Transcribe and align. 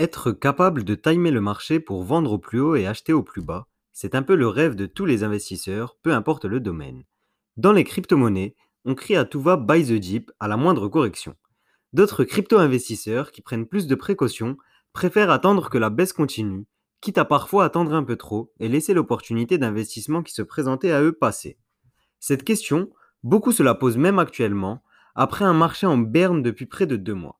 Être 0.00 0.32
capable 0.32 0.82
de 0.82 0.94
timer 0.94 1.30
le 1.30 1.42
marché 1.42 1.78
pour 1.78 2.04
vendre 2.04 2.32
au 2.32 2.38
plus 2.38 2.58
haut 2.58 2.74
et 2.74 2.86
acheter 2.86 3.12
au 3.12 3.22
plus 3.22 3.42
bas, 3.42 3.66
c'est 3.92 4.14
un 4.14 4.22
peu 4.22 4.34
le 4.34 4.48
rêve 4.48 4.74
de 4.74 4.86
tous 4.86 5.04
les 5.04 5.24
investisseurs, 5.24 5.98
peu 6.02 6.14
importe 6.14 6.46
le 6.46 6.58
domaine. 6.58 7.04
Dans 7.58 7.72
les 7.72 7.84
crypto-monnaies, 7.84 8.56
on 8.86 8.94
crie 8.94 9.16
à 9.16 9.26
tout 9.26 9.42
va 9.42 9.58
buy 9.58 9.84
the 9.84 10.00
dip 10.00 10.32
à 10.40 10.48
la 10.48 10.56
moindre 10.56 10.88
correction. 10.88 11.36
D'autres 11.92 12.24
crypto-investisseurs 12.24 13.30
qui 13.30 13.42
prennent 13.42 13.66
plus 13.66 13.86
de 13.86 13.94
précautions 13.94 14.56
préfèrent 14.94 15.30
attendre 15.30 15.68
que 15.68 15.76
la 15.76 15.90
baisse 15.90 16.14
continue, 16.14 16.64
quitte 17.02 17.18
à 17.18 17.26
parfois 17.26 17.66
attendre 17.66 17.92
un 17.92 18.02
peu 18.02 18.16
trop 18.16 18.54
et 18.58 18.70
laisser 18.70 18.94
l'opportunité 18.94 19.58
d'investissement 19.58 20.22
qui 20.22 20.32
se 20.32 20.40
présentait 20.40 20.92
à 20.92 21.02
eux 21.02 21.12
passer. 21.12 21.58
Cette 22.20 22.44
question, 22.44 22.88
beaucoup 23.22 23.52
se 23.52 23.62
la 23.62 23.74
posent 23.74 23.98
même 23.98 24.18
actuellement, 24.18 24.82
après 25.14 25.44
un 25.44 25.52
marché 25.52 25.86
en 25.86 25.98
berne 25.98 26.42
depuis 26.42 26.64
près 26.64 26.86
de 26.86 26.96
deux 26.96 27.12
mois. 27.12 27.39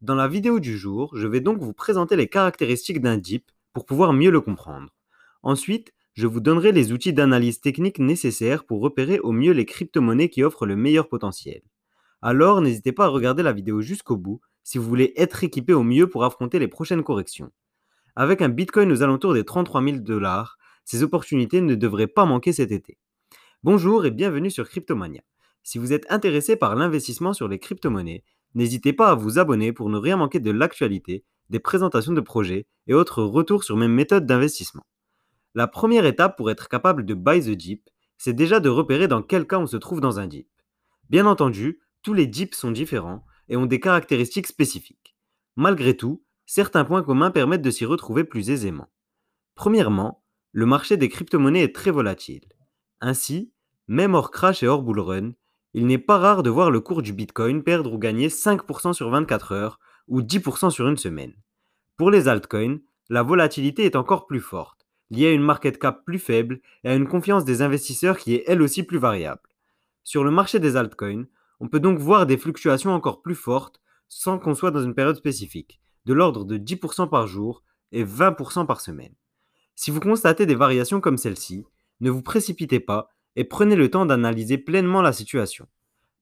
Dans 0.00 0.14
la 0.14 0.28
vidéo 0.28 0.60
du 0.60 0.78
jour, 0.78 1.14
je 1.14 1.28
vais 1.28 1.42
donc 1.42 1.58
vous 1.58 1.74
présenter 1.74 2.16
les 2.16 2.26
caractéristiques 2.26 3.02
d'un 3.02 3.18
DIP 3.18 3.50
pour 3.74 3.84
pouvoir 3.84 4.14
mieux 4.14 4.30
le 4.30 4.40
comprendre. 4.40 4.88
Ensuite, 5.42 5.92
je 6.14 6.26
vous 6.26 6.40
donnerai 6.40 6.72
les 6.72 6.92
outils 6.92 7.12
d'analyse 7.12 7.60
technique 7.60 7.98
nécessaires 7.98 8.64
pour 8.64 8.80
repérer 8.80 9.18
au 9.20 9.32
mieux 9.32 9.52
les 9.52 9.66
crypto-monnaies 9.66 10.30
qui 10.30 10.42
offrent 10.42 10.64
le 10.64 10.74
meilleur 10.74 11.06
potentiel. 11.06 11.60
Alors, 12.22 12.62
n'hésitez 12.62 12.92
pas 12.92 13.04
à 13.04 13.08
regarder 13.08 13.42
la 13.42 13.52
vidéo 13.52 13.82
jusqu'au 13.82 14.16
bout 14.16 14.40
si 14.64 14.78
vous 14.78 14.84
voulez 14.84 15.12
être 15.18 15.44
équipé 15.44 15.74
au 15.74 15.82
mieux 15.82 16.08
pour 16.08 16.24
affronter 16.24 16.58
les 16.58 16.68
prochaines 16.68 17.02
corrections. 17.02 17.52
Avec 18.16 18.40
un 18.40 18.48
Bitcoin 18.48 18.90
aux 18.92 19.02
alentours 19.02 19.34
des 19.34 19.44
33 19.44 19.84
000 19.84 19.96
dollars, 19.98 20.56
ces 20.86 21.02
opportunités 21.02 21.60
ne 21.60 21.74
devraient 21.74 22.06
pas 22.06 22.24
manquer 22.24 22.54
cet 22.54 22.72
été. 22.72 22.96
Bonjour 23.62 24.06
et 24.06 24.10
bienvenue 24.10 24.50
sur 24.50 24.66
Cryptomania. 24.66 25.20
Si 25.62 25.76
vous 25.76 25.92
êtes 25.92 26.10
intéressé 26.10 26.56
par 26.56 26.74
l'investissement 26.74 27.34
sur 27.34 27.48
les 27.48 27.58
crypto-monnaies, 27.58 28.24
N'hésitez 28.54 28.92
pas 28.92 29.10
à 29.10 29.14
vous 29.14 29.38
abonner 29.38 29.72
pour 29.72 29.90
ne 29.90 29.98
rien 29.98 30.16
manquer 30.16 30.40
de 30.40 30.50
l'actualité, 30.50 31.24
des 31.50 31.60
présentations 31.60 32.12
de 32.12 32.20
projets 32.20 32.66
et 32.86 32.94
autres 32.94 33.22
retours 33.22 33.64
sur 33.64 33.76
mes 33.76 33.88
méthodes 33.88 34.26
d'investissement. 34.26 34.82
La 35.54 35.66
première 35.66 36.04
étape 36.04 36.36
pour 36.36 36.50
être 36.50 36.68
capable 36.68 37.04
de 37.04 37.14
buy 37.14 37.40
the 37.40 37.58
Jeep, 37.58 37.88
c'est 38.18 38.32
déjà 38.32 38.60
de 38.60 38.68
repérer 38.68 39.08
dans 39.08 39.22
quel 39.22 39.46
cas 39.46 39.58
on 39.58 39.66
se 39.66 39.76
trouve 39.76 40.00
dans 40.00 40.20
un 40.20 40.28
Jeep. 40.28 40.48
Bien 41.08 41.26
entendu, 41.26 41.80
tous 42.02 42.12
les 42.12 42.32
Jeeps 42.32 42.56
sont 42.56 42.70
différents 42.70 43.24
et 43.48 43.56
ont 43.56 43.66
des 43.66 43.80
caractéristiques 43.80 44.46
spécifiques. 44.46 45.16
Malgré 45.56 45.96
tout, 45.96 46.22
certains 46.46 46.84
points 46.84 47.02
communs 47.02 47.30
permettent 47.30 47.62
de 47.62 47.70
s'y 47.70 47.84
retrouver 47.84 48.24
plus 48.24 48.50
aisément. 48.50 48.88
Premièrement, 49.54 50.22
le 50.52 50.66
marché 50.66 50.96
des 50.96 51.08
crypto-monnaies 51.08 51.62
est 51.62 51.74
très 51.74 51.90
volatile. 51.90 52.48
Ainsi, 53.00 53.52
même 53.88 54.14
hors 54.14 54.30
crash 54.30 54.62
et 54.62 54.68
hors 54.68 54.82
bull 54.82 55.00
run, 55.00 55.32
il 55.74 55.86
n'est 55.86 55.98
pas 55.98 56.18
rare 56.18 56.42
de 56.42 56.50
voir 56.50 56.70
le 56.70 56.80
cours 56.80 57.02
du 57.02 57.12
Bitcoin 57.12 57.62
perdre 57.62 57.92
ou 57.92 57.98
gagner 57.98 58.28
5% 58.28 58.92
sur 58.92 59.10
24 59.10 59.52
heures 59.52 59.78
ou 60.08 60.22
10% 60.22 60.70
sur 60.70 60.88
une 60.88 60.96
semaine. 60.96 61.34
Pour 61.96 62.10
les 62.10 62.28
altcoins, 62.28 62.78
la 63.08 63.22
volatilité 63.22 63.84
est 63.84 63.96
encore 63.96 64.26
plus 64.26 64.40
forte, 64.40 64.86
liée 65.10 65.28
à 65.28 65.32
une 65.32 65.42
market 65.42 65.78
cap 65.78 66.04
plus 66.04 66.18
faible 66.18 66.60
et 66.84 66.88
à 66.88 66.94
une 66.94 67.06
confiance 67.06 67.44
des 67.44 67.62
investisseurs 67.62 68.18
qui 68.18 68.34
est 68.34 68.44
elle 68.46 68.62
aussi 68.62 68.82
plus 68.82 68.98
variable. 68.98 69.42
Sur 70.02 70.24
le 70.24 70.30
marché 70.30 70.58
des 70.58 70.76
altcoins, 70.76 71.26
on 71.60 71.68
peut 71.68 71.80
donc 71.80 71.98
voir 71.98 72.26
des 72.26 72.38
fluctuations 72.38 72.92
encore 72.92 73.22
plus 73.22 73.34
fortes 73.34 73.80
sans 74.08 74.38
qu'on 74.38 74.54
soit 74.54 74.70
dans 74.70 74.82
une 74.82 74.94
période 74.94 75.16
spécifique, 75.16 75.80
de 76.06 76.14
l'ordre 76.14 76.44
de 76.44 76.58
10% 76.58 77.08
par 77.08 77.26
jour 77.26 77.62
et 77.92 78.04
20% 78.04 78.66
par 78.66 78.80
semaine. 78.80 79.14
Si 79.76 79.90
vous 79.90 80.00
constatez 80.00 80.46
des 80.46 80.54
variations 80.54 81.00
comme 81.00 81.18
celle-ci, 81.18 81.64
ne 82.00 82.10
vous 82.10 82.22
précipitez 82.22 82.80
pas 82.80 83.10
et 83.36 83.44
prenez 83.44 83.76
le 83.76 83.90
temps 83.90 84.06
d'analyser 84.06 84.58
pleinement 84.58 85.02
la 85.02 85.12
situation. 85.12 85.66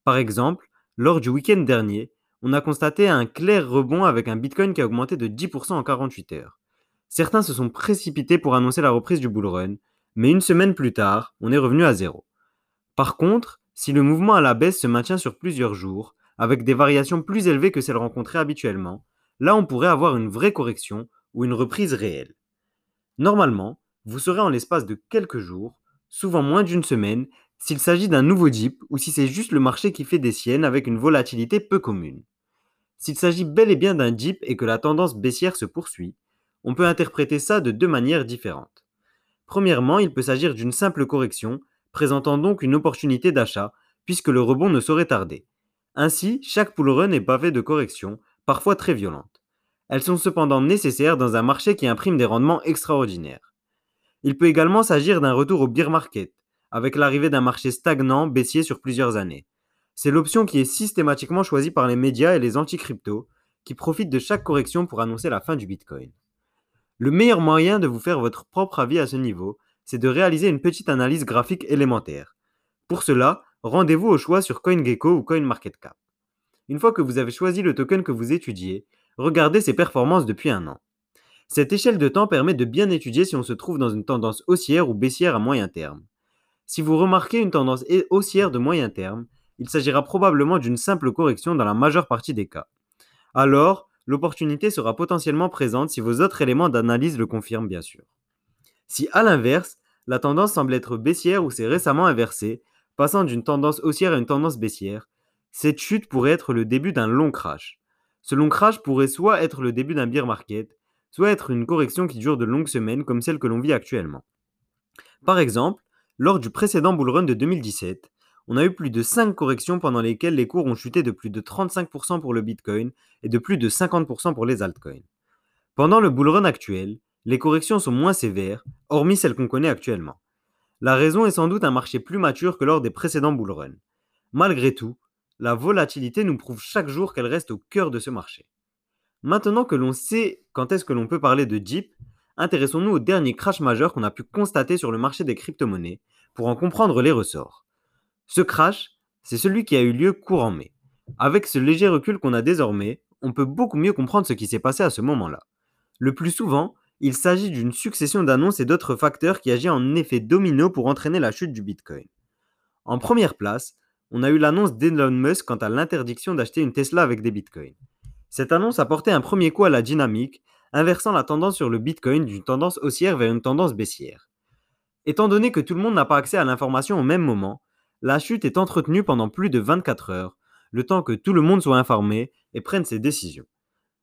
Par 0.04 0.16
exemple, 0.16 0.68
lors 0.96 1.20
du 1.20 1.28
week-end 1.28 1.60
dernier, 1.60 2.12
on 2.42 2.52
a 2.52 2.60
constaté 2.60 3.08
un 3.08 3.26
clair 3.26 3.68
rebond 3.68 4.04
avec 4.04 4.28
un 4.28 4.36
Bitcoin 4.36 4.74
qui 4.74 4.80
a 4.80 4.86
augmenté 4.86 5.16
de 5.16 5.26
10% 5.26 5.72
en 5.72 5.82
48 5.82 6.32
heures. 6.32 6.60
Certains 7.08 7.42
se 7.42 7.52
sont 7.52 7.70
précipités 7.70 8.38
pour 8.38 8.54
annoncer 8.54 8.82
la 8.82 8.90
reprise 8.90 9.20
du 9.20 9.28
bull 9.28 9.46
run, 9.46 9.74
mais 10.14 10.30
une 10.30 10.40
semaine 10.40 10.74
plus 10.74 10.92
tard, 10.92 11.34
on 11.40 11.52
est 11.52 11.58
revenu 11.58 11.84
à 11.84 11.94
zéro. 11.94 12.26
Par 12.96 13.16
contre, 13.16 13.60
si 13.74 13.92
le 13.92 14.02
mouvement 14.02 14.34
à 14.34 14.40
la 14.40 14.54
baisse 14.54 14.80
se 14.80 14.86
maintient 14.86 15.18
sur 15.18 15.38
plusieurs 15.38 15.74
jours, 15.74 16.14
avec 16.36 16.64
des 16.64 16.74
variations 16.74 17.22
plus 17.22 17.48
élevées 17.48 17.72
que 17.72 17.80
celles 17.80 17.96
rencontrées 17.96 18.38
habituellement, 18.38 19.04
là 19.40 19.56
on 19.56 19.64
pourrait 19.64 19.88
avoir 19.88 20.16
une 20.16 20.28
vraie 20.28 20.52
correction 20.52 21.08
ou 21.34 21.44
une 21.44 21.52
reprise 21.52 21.94
réelle. 21.94 22.34
Normalement, 23.18 23.80
vous 24.04 24.18
serez 24.18 24.40
en 24.40 24.48
l'espace 24.48 24.86
de 24.86 25.00
quelques 25.08 25.38
jours 25.38 25.78
souvent 26.08 26.42
moins 26.42 26.62
d'une 26.62 26.84
semaine, 26.84 27.26
s'il 27.58 27.78
s'agit 27.78 28.08
d'un 28.08 28.22
nouveau 28.22 28.50
dip 28.50 28.82
ou 28.88 28.98
si 28.98 29.10
c'est 29.10 29.26
juste 29.26 29.52
le 29.52 29.60
marché 29.60 29.92
qui 29.92 30.04
fait 30.04 30.18
des 30.18 30.32
siennes 30.32 30.64
avec 30.64 30.86
une 30.86 30.98
volatilité 30.98 31.60
peu 31.60 31.78
commune. 31.78 32.22
S'il 32.98 33.16
s'agit 33.16 33.44
bel 33.44 33.70
et 33.70 33.76
bien 33.76 33.94
d'un 33.94 34.12
dip 34.12 34.38
et 34.42 34.56
que 34.56 34.64
la 34.64 34.78
tendance 34.78 35.16
baissière 35.16 35.56
se 35.56 35.64
poursuit, 35.64 36.14
on 36.64 36.74
peut 36.74 36.86
interpréter 36.86 37.38
ça 37.38 37.60
de 37.60 37.70
deux 37.70 37.88
manières 37.88 38.24
différentes. 38.24 38.84
Premièrement, 39.46 39.98
il 39.98 40.12
peut 40.12 40.22
s'agir 40.22 40.54
d'une 40.54 40.72
simple 40.72 41.06
correction, 41.06 41.60
présentant 41.92 42.38
donc 42.38 42.62
une 42.62 42.74
opportunité 42.74 43.32
d'achat, 43.32 43.72
puisque 44.04 44.28
le 44.28 44.42
rebond 44.42 44.68
ne 44.68 44.80
saurait 44.80 45.06
tarder. 45.06 45.46
Ainsi, 45.94 46.40
chaque 46.42 46.74
pull 46.74 46.90
run 46.90 47.12
est 47.12 47.20
pavé 47.20 47.50
de 47.50 47.60
corrections, 47.60 48.20
parfois 48.46 48.76
très 48.76 48.94
violentes. 48.94 49.42
Elles 49.88 50.02
sont 50.02 50.16
cependant 50.16 50.60
nécessaires 50.60 51.16
dans 51.16 51.36
un 51.36 51.42
marché 51.42 51.76
qui 51.76 51.86
imprime 51.86 52.16
des 52.16 52.24
rendements 52.24 52.62
extraordinaires. 52.62 53.47
Il 54.22 54.36
peut 54.36 54.46
également 54.46 54.82
s'agir 54.82 55.20
d'un 55.20 55.32
retour 55.32 55.60
au 55.60 55.68
bear 55.68 55.90
market, 55.90 56.32
avec 56.70 56.96
l'arrivée 56.96 57.30
d'un 57.30 57.40
marché 57.40 57.70
stagnant 57.70 58.26
baissier 58.26 58.62
sur 58.62 58.80
plusieurs 58.80 59.16
années. 59.16 59.46
C'est 59.94 60.10
l'option 60.10 60.46
qui 60.46 60.60
est 60.60 60.64
systématiquement 60.64 61.42
choisie 61.42 61.70
par 61.70 61.86
les 61.86 61.96
médias 61.96 62.34
et 62.34 62.38
les 62.38 62.56
anti-crypto, 62.56 63.28
qui 63.64 63.74
profitent 63.74 64.10
de 64.10 64.18
chaque 64.18 64.44
correction 64.44 64.86
pour 64.86 65.00
annoncer 65.00 65.28
la 65.28 65.40
fin 65.40 65.56
du 65.56 65.66
Bitcoin. 65.66 66.10
Le 66.98 67.10
meilleur 67.10 67.40
moyen 67.40 67.78
de 67.78 67.86
vous 67.86 68.00
faire 68.00 68.20
votre 68.20 68.44
propre 68.46 68.80
avis 68.80 68.98
à 68.98 69.06
ce 69.06 69.16
niveau, 69.16 69.58
c'est 69.84 69.98
de 69.98 70.08
réaliser 70.08 70.48
une 70.48 70.60
petite 70.60 70.88
analyse 70.88 71.24
graphique 71.24 71.64
élémentaire. 71.68 72.36
Pour 72.88 73.02
cela, 73.02 73.42
rendez-vous 73.62 74.08
au 74.08 74.18
choix 74.18 74.42
sur 74.42 74.62
CoinGecko 74.62 75.10
ou 75.10 75.22
CoinMarketCap. 75.22 75.96
Une 76.68 76.78
fois 76.78 76.92
que 76.92 77.02
vous 77.02 77.18
avez 77.18 77.30
choisi 77.30 77.62
le 77.62 77.74
token 77.74 78.02
que 78.02 78.12
vous 78.12 78.32
étudiez, 78.32 78.86
regardez 79.16 79.60
ses 79.60 79.74
performances 79.74 80.26
depuis 80.26 80.50
un 80.50 80.66
an. 80.66 80.80
Cette 81.48 81.72
échelle 81.72 81.96
de 81.96 82.08
temps 82.08 82.26
permet 82.26 82.52
de 82.52 82.66
bien 82.66 82.90
étudier 82.90 83.24
si 83.24 83.34
on 83.34 83.42
se 83.42 83.54
trouve 83.54 83.78
dans 83.78 83.88
une 83.88 84.04
tendance 84.04 84.44
haussière 84.46 84.88
ou 84.90 84.94
baissière 84.94 85.34
à 85.34 85.38
moyen 85.38 85.66
terme. 85.66 86.04
Si 86.66 86.82
vous 86.82 86.98
remarquez 86.98 87.38
une 87.38 87.50
tendance 87.50 87.84
haussière 88.10 88.50
de 88.50 88.58
moyen 88.58 88.90
terme, 88.90 89.26
il 89.58 89.70
s'agira 89.70 90.04
probablement 90.04 90.58
d'une 90.58 90.76
simple 90.76 91.10
correction 91.10 91.54
dans 91.54 91.64
la 91.64 91.72
majeure 91.72 92.06
partie 92.06 92.34
des 92.34 92.46
cas. 92.46 92.66
Alors, 93.32 93.88
l'opportunité 94.04 94.70
sera 94.70 94.94
potentiellement 94.94 95.48
présente 95.48 95.88
si 95.88 96.00
vos 96.00 96.20
autres 96.20 96.42
éléments 96.42 96.68
d'analyse 96.68 97.18
le 97.18 97.26
confirment 97.26 97.66
bien 97.66 97.82
sûr. 97.82 98.04
Si 98.86 99.08
à 99.12 99.22
l'inverse, 99.22 99.78
la 100.06 100.18
tendance 100.18 100.52
semble 100.52 100.74
être 100.74 100.98
baissière 100.98 101.44
ou 101.44 101.50
s'est 101.50 101.66
récemment 101.66 102.06
inversée, 102.06 102.62
passant 102.96 103.24
d'une 103.24 103.44
tendance 103.44 103.80
haussière 103.80 104.12
à 104.12 104.18
une 104.18 104.26
tendance 104.26 104.58
baissière, 104.58 105.08
cette 105.50 105.80
chute 105.80 106.08
pourrait 106.08 106.32
être 106.32 106.52
le 106.52 106.66
début 106.66 106.92
d'un 106.92 107.06
long 107.06 107.30
crash. 107.30 107.80
Ce 108.20 108.34
long 108.34 108.50
crash 108.50 108.82
pourrait 108.82 109.08
soit 109.08 109.42
être 109.42 109.62
le 109.62 109.72
début 109.72 109.94
d'un 109.94 110.06
bear 110.06 110.26
market, 110.26 110.77
soit 111.10 111.30
être 111.30 111.50
une 111.50 111.66
correction 111.66 112.06
qui 112.06 112.18
dure 112.18 112.36
de 112.36 112.44
longues 112.44 112.68
semaines 112.68 113.04
comme 113.04 113.22
celle 113.22 113.38
que 113.38 113.46
l'on 113.46 113.60
vit 113.60 113.72
actuellement. 113.72 114.24
Par 115.24 115.38
exemple, 115.38 115.82
lors 116.18 116.40
du 116.40 116.50
précédent 116.50 116.92
bullrun 116.92 117.22
de 117.22 117.34
2017, 117.34 118.10
on 118.48 118.56
a 118.56 118.64
eu 118.64 118.74
plus 118.74 118.90
de 118.90 119.02
5 119.02 119.34
corrections 119.34 119.78
pendant 119.78 120.00
lesquelles 120.00 120.34
les 120.34 120.46
cours 120.46 120.64
ont 120.64 120.74
chuté 120.74 121.02
de 121.02 121.10
plus 121.10 121.30
de 121.30 121.40
35% 121.40 122.20
pour 122.20 122.32
le 122.32 122.40
Bitcoin 122.40 122.92
et 123.22 123.28
de 123.28 123.38
plus 123.38 123.58
de 123.58 123.68
50% 123.68 124.34
pour 124.34 124.46
les 124.46 124.62
altcoins. 124.62 125.02
Pendant 125.74 126.00
le 126.00 126.10
bullrun 126.10 126.44
actuel, 126.44 126.98
les 127.24 127.38
corrections 127.38 127.78
sont 127.78 127.92
moins 127.92 128.14
sévères, 128.14 128.64
hormis 128.88 129.16
celles 129.16 129.34
qu'on 129.34 129.48
connaît 129.48 129.68
actuellement. 129.68 130.20
La 130.80 130.94
raison 130.94 131.26
est 131.26 131.32
sans 131.32 131.48
doute 131.48 131.64
un 131.64 131.70
marché 131.70 132.00
plus 132.00 132.18
mature 132.18 132.56
que 132.56 132.64
lors 132.64 132.80
des 132.80 132.90
précédents 132.90 133.32
bullruns. 133.32 133.76
Malgré 134.32 134.74
tout, 134.74 134.96
la 135.38 135.54
volatilité 135.54 136.24
nous 136.24 136.38
prouve 136.38 136.60
chaque 136.60 136.88
jour 136.88 137.12
qu'elle 137.12 137.26
reste 137.26 137.50
au 137.50 137.58
cœur 137.70 137.90
de 137.90 137.98
ce 137.98 138.10
marché. 138.10 138.46
Maintenant 139.28 139.66
que 139.66 139.74
l'on 139.74 139.92
sait 139.92 140.42
quand 140.54 140.72
est-ce 140.72 140.86
que 140.86 140.94
l'on 140.94 141.06
peut 141.06 141.20
parler 141.20 141.44
de 141.44 141.60
Jeep, 141.62 141.94
intéressons-nous 142.38 142.92
au 142.92 142.98
dernier 142.98 143.34
crash 143.34 143.60
majeur 143.60 143.92
qu'on 143.92 144.02
a 144.02 144.10
pu 144.10 144.22
constater 144.22 144.78
sur 144.78 144.90
le 144.90 144.96
marché 144.96 145.22
des 145.22 145.34
crypto-monnaies 145.34 146.00
pour 146.32 146.46
en 146.46 146.56
comprendre 146.56 147.02
les 147.02 147.10
ressorts. 147.10 147.66
Ce 148.26 148.40
crash, 148.40 148.92
c'est 149.22 149.36
celui 149.36 149.66
qui 149.66 149.76
a 149.76 149.82
eu 149.82 149.92
lieu 149.92 150.14
courant 150.14 150.50
mai. 150.50 150.72
Avec 151.18 151.46
ce 151.46 151.58
léger 151.58 151.88
recul 151.88 152.18
qu'on 152.18 152.32
a 152.32 152.40
désormais, 152.40 153.02
on 153.20 153.34
peut 153.34 153.44
beaucoup 153.44 153.76
mieux 153.76 153.92
comprendre 153.92 154.26
ce 154.26 154.32
qui 154.32 154.46
s'est 154.46 154.60
passé 154.60 154.82
à 154.82 154.88
ce 154.88 155.02
moment-là. 155.02 155.40
Le 155.98 156.14
plus 156.14 156.30
souvent, 156.30 156.74
il 157.00 157.12
s'agit 157.12 157.50
d'une 157.50 157.72
succession 157.72 158.22
d'annonces 158.22 158.60
et 158.60 158.64
d'autres 158.64 158.96
facteurs 158.96 159.42
qui 159.42 159.50
agissent 159.50 159.68
en 159.68 159.94
effet 159.94 160.20
domino 160.20 160.70
pour 160.70 160.86
entraîner 160.86 161.20
la 161.20 161.32
chute 161.32 161.52
du 161.52 161.60
Bitcoin. 161.60 162.06
En 162.86 162.98
première 162.98 163.34
place, 163.34 163.76
on 164.10 164.22
a 164.22 164.30
eu 164.30 164.38
l'annonce 164.38 164.78
d'Elon 164.78 165.10
Musk 165.10 165.44
quant 165.44 165.56
à 165.56 165.68
l'interdiction 165.68 166.34
d'acheter 166.34 166.62
une 166.62 166.72
Tesla 166.72 167.02
avec 167.02 167.20
des 167.20 167.30
Bitcoins. 167.30 167.74
Cette 168.30 168.52
annonce 168.52 168.78
a 168.78 168.86
porté 168.86 169.10
un 169.10 169.20
premier 169.20 169.50
coup 169.50 169.64
à 169.64 169.70
la 169.70 169.82
dynamique, 169.82 170.42
inversant 170.72 171.12
la 171.12 171.24
tendance 171.24 171.56
sur 171.56 171.70
le 171.70 171.78
Bitcoin 171.78 172.24
d'une 172.24 172.44
tendance 172.44 172.78
haussière 172.78 173.16
vers 173.16 173.32
une 173.32 173.40
tendance 173.40 173.74
baissière. 173.74 174.28
Étant 175.06 175.28
donné 175.28 175.50
que 175.50 175.60
tout 175.60 175.74
le 175.74 175.80
monde 175.80 175.94
n'a 175.94 176.04
pas 176.04 176.18
accès 176.18 176.36
à 176.36 176.44
l'information 176.44 177.00
au 177.00 177.02
même 177.02 177.22
moment, 177.22 177.62
la 178.02 178.18
chute 178.18 178.44
est 178.44 178.58
entretenue 178.58 179.02
pendant 179.02 179.28
plus 179.28 179.50
de 179.50 179.58
24 179.58 180.10
heures, 180.10 180.36
le 180.70 180.84
temps 180.84 181.02
que 181.02 181.12
tout 181.12 181.32
le 181.32 181.40
monde 181.40 181.62
soit 181.62 181.78
informé 181.78 182.32
et 182.52 182.60
prenne 182.60 182.84
ses 182.84 182.98
décisions. 182.98 183.46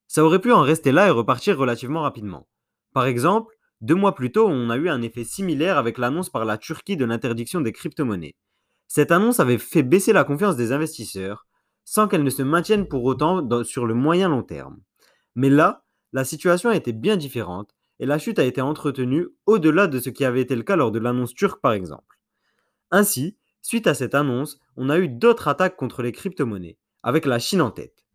Ça 0.07 0.23
aurait 0.23 0.39
pu 0.39 0.51
en 0.51 0.61
rester 0.61 0.91
là 0.91 1.07
et 1.07 1.11
repartir 1.11 1.57
relativement 1.57 2.01
rapidement. 2.01 2.47
Par 2.93 3.05
exemple, 3.05 3.55
deux 3.81 3.95
mois 3.95 4.15
plus 4.15 4.31
tôt, 4.31 4.47
on 4.47 4.69
a 4.69 4.77
eu 4.77 4.89
un 4.89 5.01
effet 5.01 5.23
similaire 5.23 5.77
avec 5.77 5.97
l'annonce 5.97 6.29
par 6.29 6.45
la 6.45 6.57
Turquie 6.57 6.97
de 6.97 7.05
l'interdiction 7.05 7.61
des 7.61 7.71
crypto-monnaies. 7.71 8.35
Cette 8.87 9.11
annonce 9.11 9.39
avait 9.39 9.57
fait 9.57 9.83
baisser 9.83 10.13
la 10.13 10.23
confiance 10.23 10.55
des 10.55 10.71
investisseurs, 10.71 11.45
sans 11.85 12.07
qu'elle 12.07 12.23
ne 12.23 12.29
se 12.29 12.43
maintienne 12.43 12.87
pour 12.87 13.03
autant 13.05 13.63
sur 13.63 13.85
le 13.85 13.93
moyen 13.93 14.27
long 14.27 14.43
terme. 14.43 14.81
Mais 15.35 15.49
là, 15.49 15.85
la 16.11 16.25
situation 16.25 16.69
a 16.69 16.75
été 16.75 16.91
bien 16.91 17.15
différente 17.15 17.75
et 17.99 18.05
la 18.05 18.17
chute 18.17 18.39
a 18.39 18.43
été 18.43 18.59
entretenue 18.59 19.27
au-delà 19.45 19.87
de 19.87 19.99
ce 19.99 20.09
qui 20.09 20.25
avait 20.25 20.41
été 20.41 20.55
le 20.55 20.63
cas 20.63 20.75
lors 20.75 20.91
de 20.91 20.99
l'annonce 20.99 21.33
turque 21.33 21.61
par 21.61 21.73
exemple. 21.73 22.19
Ainsi, 22.91 23.37
suite 23.61 23.87
à 23.87 23.93
cette 23.93 24.15
annonce, 24.15 24.59
on 24.75 24.89
a 24.89 24.99
eu 24.99 25.07
d'autres 25.07 25.47
attaques 25.47 25.77
contre 25.77 26.01
les 26.01 26.11
crypto-monnaies, 26.11 26.77
avec 27.03 27.25
la 27.25 27.39
Chine 27.39 27.61
en 27.61 27.71
tête. 27.71 28.05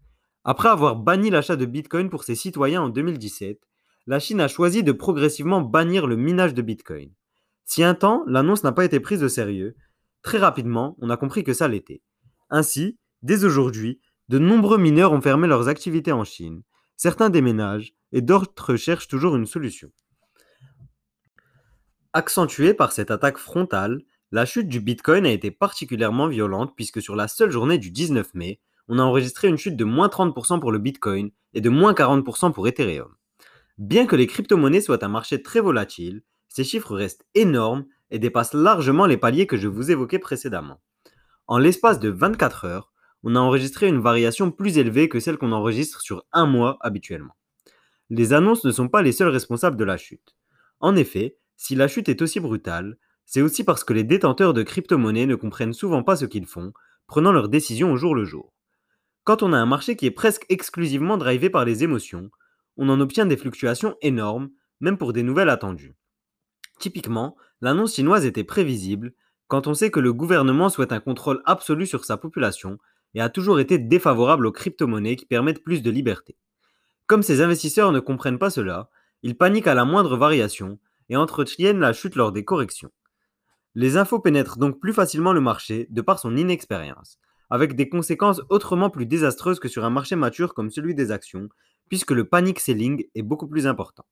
Après 0.44 0.68
avoir 0.68 0.96
banni 0.96 1.30
l'achat 1.30 1.56
de 1.56 1.66
Bitcoin 1.66 2.08
pour 2.08 2.24
ses 2.24 2.34
citoyens 2.34 2.82
en 2.82 2.88
2017, 2.88 3.60
la 4.06 4.18
Chine 4.18 4.40
a 4.40 4.48
choisi 4.48 4.82
de 4.82 4.92
progressivement 4.92 5.60
bannir 5.60 6.06
le 6.06 6.16
minage 6.16 6.54
de 6.54 6.62
Bitcoin. 6.62 7.12
Si 7.64 7.84
un 7.84 7.94
temps, 7.94 8.24
l'annonce 8.26 8.64
n'a 8.64 8.72
pas 8.72 8.84
été 8.84 8.98
prise 9.00 9.22
au 9.22 9.28
sérieux, 9.28 9.76
très 10.22 10.38
rapidement, 10.38 10.96
on 11.00 11.10
a 11.10 11.16
compris 11.16 11.44
que 11.44 11.52
ça 11.52 11.68
l'était. 11.68 12.02
Ainsi, 12.48 12.98
dès 13.22 13.44
aujourd'hui, 13.44 14.00
de 14.28 14.38
nombreux 14.38 14.78
mineurs 14.78 15.12
ont 15.12 15.20
fermé 15.20 15.48
leurs 15.48 15.68
activités 15.68 16.12
en 16.12 16.24
Chine, 16.24 16.62
certains 16.96 17.30
déménagent 17.30 17.94
et 18.12 18.20
d'autres 18.20 18.76
cherchent 18.76 19.08
toujours 19.08 19.36
une 19.36 19.46
solution. 19.46 19.90
Accentuée 22.12 22.74
par 22.74 22.92
cette 22.92 23.10
attaque 23.10 23.38
frontale, 23.38 24.02
la 24.32 24.44
chute 24.44 24.68
du 24.68 24.80
Bitcoin 24.80 25.26
a 25.26 25.30
été 25.30 25.50
particulièrement 25.50 26.28
violente 26.28 26.74
puisque 26.76 27.02
sur 27.02 27.16
la 27.16 27.28
seule 27.28 27.50
journée 27.50 27.78
du 27.78 27.90
19 27.90 28.34
mai, 28.34 28.60
on 28.88 28.98
a 28.98 29.02
enregistré 29.02 29.48
une 29.48 29.56
chute 29.56 29.76
de 29.76 29.84
moins 29.84 30.08
30% 30.08 30.60
pour 30.60 30.72
le 30.72 30.78
Bitcoin 30.78 31.30
et 31.54 31.60
de 31.60 31.70
moins 31.70 31.92
40% 31.92 32.52
pour 32.52 32.66
Ethereum. 32.66 33.14
Bien 33.78 34.06
que 34.06 34.16
les 34.16 34.26
crypto-monnaies 34.26 34.80
soient 34.80 35.04
un 35.04 35.08
marché 35.08 35.42
très 35.42 35.60
volatile, 35.60 36.22
ces 36.48 36.64
chiffres 36.64 36.94
restent 36.94 37.24
énormes 37.34 37.86
et 38.10 38.18
dépassent 38.18 38.54
largement 38.54 39.06
les 39.06 39.16
paliers 39.16 39.46
que 39.46 39.56
je 39.56 39.68
vous 39.68 39.90
évoquais 39.90 40.18
précédemment. 40.18 40.80
En 41.46 41.58
l'espace 41.58 41.98
de 41.98 42.08
24 42.08 42.64
heures, 42.64 42.89
on 43.22 43.36
a 43.36 43.40
enregistré 43.40 43.88
une 43.88 44.00
variation 44.00 44.50
plus 44.50 44.78
élevée 44.78 45.08
que 45.08 45.20
celle 45.20 45.38
qu'on 45.38 45.52
enregistre 45.52 46.00
sur 46.00 46.24
un 46.32 46.46
mois 46.46 46.78
habituellement. 46.80 47.36
Les 48.08 48.32
annonces 48.32 48.64
ne 48.64 48.72
sont 48.72 48.88
pas 48.88 49.02
les 49.02 49.12
seuls 49.12 49.28
responsables 49.28 49.76
de 49.76 49.84
la 49.84 49.96
chute. 49.96 50.36
En 50.80 50.96
effet, 50.96 51.36
si 51.56 51.74
la 51.74 51.88
chute 51.88 52.08
est 52.08 52.22
aussi 52.22 52.40
brutale, 52.40 52.96
c'est 53.26 53.42
aussi 53.42 53.62
parce 53.62 53.84
que 53.84 53.92
les 53.92 54.02
détenteurs 54.02 54.54
de 54.54 54.62
crypto-monnaies 54.62 55.26
ne 55.26 55.36
comprennent 55.36 55.74
souvent 55.74 56.02
pas 56.02 56.16
ce 56.16 56.24
qu'ils 56.24 56.46
font, 56.46 56.72
prenant 57.06 57.32
leurs 57.32 57.48
décisions 57.48 57.92
au 57.92 57.96
jour 57.96 58.14
le 58.14 58.24
jour. 58.24 58.52
Quand 59.24 59.42
on 59.42 59.52
a 59.52 59.58
un 59.58 59.66
marché 59.66 59.94
qui 59.94 60.06
est 60.06 60.10
presque 60.10 60.46
exclusivement 60.48 61.16
drivé 61.16 61.50
par 61.50 61.64
les 61.64 61.84
émotions, 61.84 62.30
on 62.76 62.88
en 62.88 63.00
obtient 63.00 63.26
des 63.26 63.36
fluctuations 63.36 63.94
énormes, 64.00 64.50
même 64.80 64.96
pour 64.96 65.12
des 65.12 65.22
nouvelles 65.22 65.50
attendues. 65.50 65.94
Typiquement, 66.78 67.36
l'annonce 67.60 67.94
chinoise 67.94 68.24
était 68.24 68.42
prévisible 68.42 69.12
quand 69.46 69.66
on 69.66 69.74
sait 69.74 69.90
que 69.90 70.00
le 70.00 70.12
gouvernement 70.12 70.70
souhaite 70.70 70.92
un 70.92 71.00
contrôle 71.00 71.42
absolu 71.44 71.86
sur 71.86 72.04
sa 72.04 72.16
population 72.16 72.78
et 73.14 73.20
a 73.20 73.28
toujours 73.28 73.60
été 73.60 73.78
défavorable 73.78 74.46
aux 74.46 74.52
crypto-monnaies 74.52 75.16
qui 75.16 75.26
permettent 75.26 75.64
plus 75.64 75.82
de 75.82 75.90
liberté. 75.90 76.36
Comme 77.06 77.22
ces 77.22 77.40
investisseurs 77.40 77.92
ne 77.92 78.00
comprennent 78.00 78.38
pas 78.38 78.50
cela, 78.50 78.88
ils 79.22 79.36
paniquent 79.36 79.66
à 79.66 79.74
la 79.74 79.84
moindre 79.84 80.16
variation 80.16 80.78
et 81.08 81.16
entretiennent 81.16 81.80
la 81.80 81.92
chute 81.92 82.14
lors 82.14 82.32
des 82.32 82.44
corrections. 82.44 82.90
Les 83.74 83.96
infos 83.96 84.20
pénètrent 84.20 84.58
donc 84.58 84.80
plus 84.80 84.92
facilement 84.92 85.32
le 85.32 85.40
marché 85.40 85.86
de 85.90 86.00
par 86.02 86.18
son 86.18 86.36
inexpérience, 86.36 87.18
avec 87.50 87.74
des 87.74 87.88
conséquences 87.88 88.42
autrement 88.48 88.90
plus 88.90 89.06
désastreuses 89.06 89.60
que 89.60 89.68
sur 89.68 89.84
un 89.84 89.90
marché 89.90 90.16
mature 90.16 90.54
comme 90.54 90.70
celui 90.70 90.94
des 90.94 91.10
actions, 91.10 91.48
puisque 91.88 92.12
le 92.12 92.24
panic 92.24 92.60
selling 92.60 93.04
est 93.14 93.22
beaucoup 93.22 93.48
plus 93.48 93.66
important. 93.66 94.04